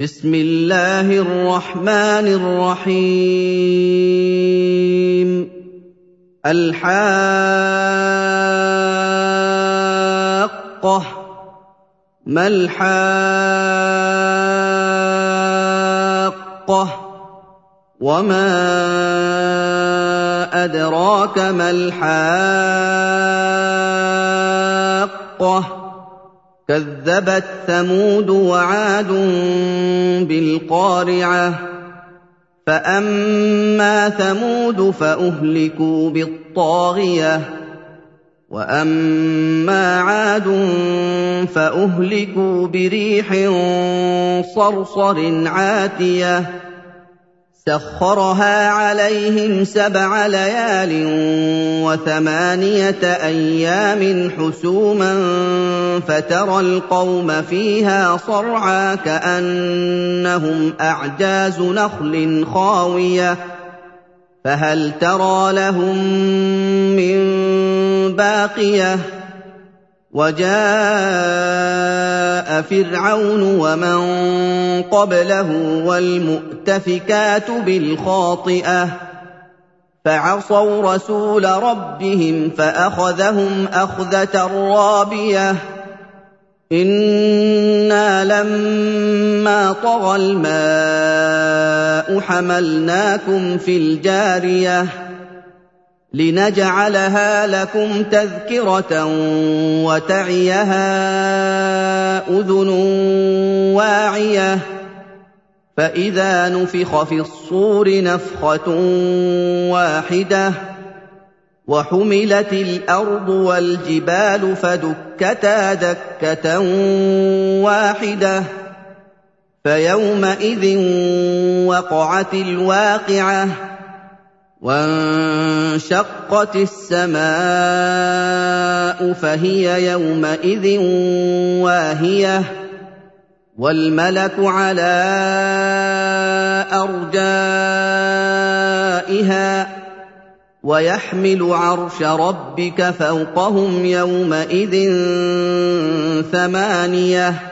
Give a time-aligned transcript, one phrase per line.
[0.00, 3.12] بسم الله الرحمن الرحيم
[6.46, 6.92] الحاقه
[12.26, 12.88] ما الحاقه
[18.00, 18.48] وما
[20.64, 23.02] ادراك ما الحاقه
[26.68, 29.12] كذبت ثمود وعاد
[30.28, 31.68] بالقارعة.
[32.66, 37.40] فأما ثمود فأهلكوا بالطاغية.
[38.50, 40.68] وأما عاد
[41.54, 43.32] فأهلكوا بريح
[44.54, 46.61] صرصر عاتية.
[47.66, 50.90] سخرها عليهم سبع ليال
[51.84, 55.14] وثمانية أيام حسوما
[56.08, 63.36] فترى القوم فيها صرعى كأنهم أعجاز نخل خاوية
[64.44, 65.96] فهل ترى لهم
[66.96, 67.22] من
[68.16, 68.98] باقية
[70.12, 70.52] وجاء
[72.62, 74.02] فرعون ومن
[74.82, 75.50] قبله
[75.84, 78.88] والمؤتفكات بالخاطئة
[80.04, 85.56] فعصوا رسول ربهم فأخذهم أخذة رابية
[86.72, 91.62] إنا لما طغى الماء
[92.20, 94.86] حملناكم في الجارية
[96.14, 99.04] لنجعلها لكم تذكرة
[99.84, 100.78] وتعيها
[102.28, 102.68] أذن
[103.74, 104.58] واعية.
[105.76, 108.68] فإذا نفخ في الصور نفخة
[109.70, 110.52] واحدة
[111.66, 116.58] وحملت الأرض والجبال فدكتا دكة
[117.62, 118.42] واحدة.
[119.64, 120.78] فيومئذ
[121.66, 123.71] وقعت الواقعة.
[124.62, 127.22] وانشقت السماء
[129.12, 130.78] فهي يومئذ
[131.62, 132.42] واهية
[133.58, 134.92] والملك على
[136.72, 138.02] أرجائها
[140.62, 144.92] ويحمل عرش ربك فوقهم يومئذ
[146.32, 147.51] ثمانية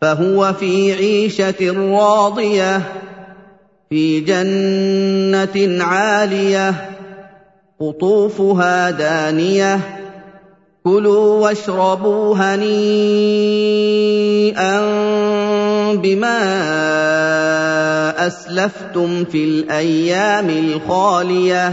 [0.00, 2.82] فهو في عيشة راضية
[3.90, 6.90] في جنة عالية
[7.80, 9.80] قطوفها دانية
[10.84, 12.68] كلوا واشربوا هنيئا
[15.94, 16.38] بما
[18.26, 21.72] أسلفتم في الأيام الخالية.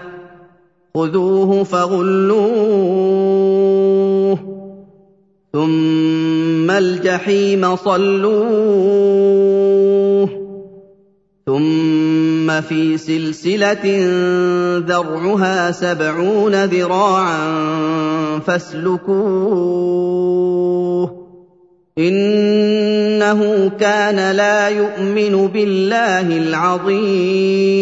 [0.95, 3.21] خذوه فغلوه
[5.53, 9.21] ثم الجحيم صلوه
[11.45, 14.05] ثم في سلسلة
[14.87, 17.39] ذرعها سبعون ذراعا
[18.39, 19.91] فاسلكوه
[21.97, 27.81] إنه كان لا يؤمن بالله العظيم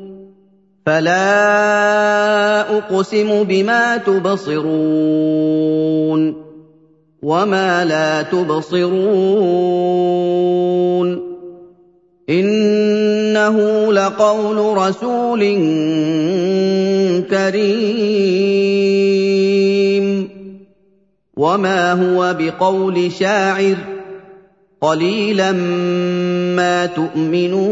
[0.85, 4.91] فلا أقسم بما تبصرون
[7.21, 9.01] وما لا تبصرون
[12.29, 12.91] إن
[13.31, 13.57] إِنَّهُ
[13.93, 15.39] لَقَوْلُ رَسُولٍ
[17.31, 18.51] كَرِيمٍ
[21.37, 23.79] وَمَا هُوَ بِقَوْلِ شَاعِرٍ ۚ
[24.81, 25.51] قَلِيلًا
[26.59, 27.71] مَّا تُؤْمِنُونَ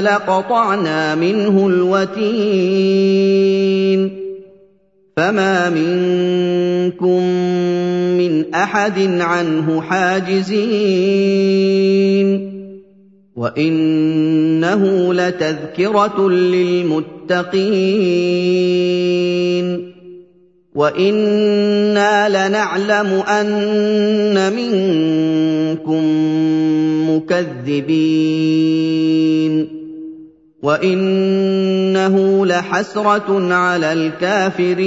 [0.00, 2.82] لَقَطَعْنَا مِنْهُ الْوَتِينَ
[5.16, 7.22] فَمَا مِنكُم
[8.18, 10.62] مِّنْ أَحَدٍ عَنْهُ حَاجِزِينَ
[13.36, 17.62] وَإِنَّهُ لَتَذْكِرَةٌ لِّلْمُتَّقِينَ
[20.74, 26.02] وَإِنَّا لَنَعْلَمُ أَنَّ مِنكُم
[27.10, 28.42] مُّكَذِّبِينَ
[30.62, 34.78] وَإِنَّهُ لَحَسْرَةٌ عَلَى الْكَافِرِينَ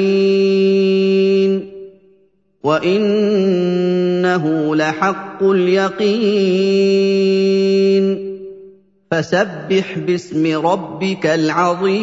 [2.64, 4.46] وَإِنَّهُ
[4.76, 6.06] لَحَقُّ الْيَقِينِ
[9.12, 11.96] فَسَبِّحْ بِاسْمِ رَبِّكَ الْعَظِيمِ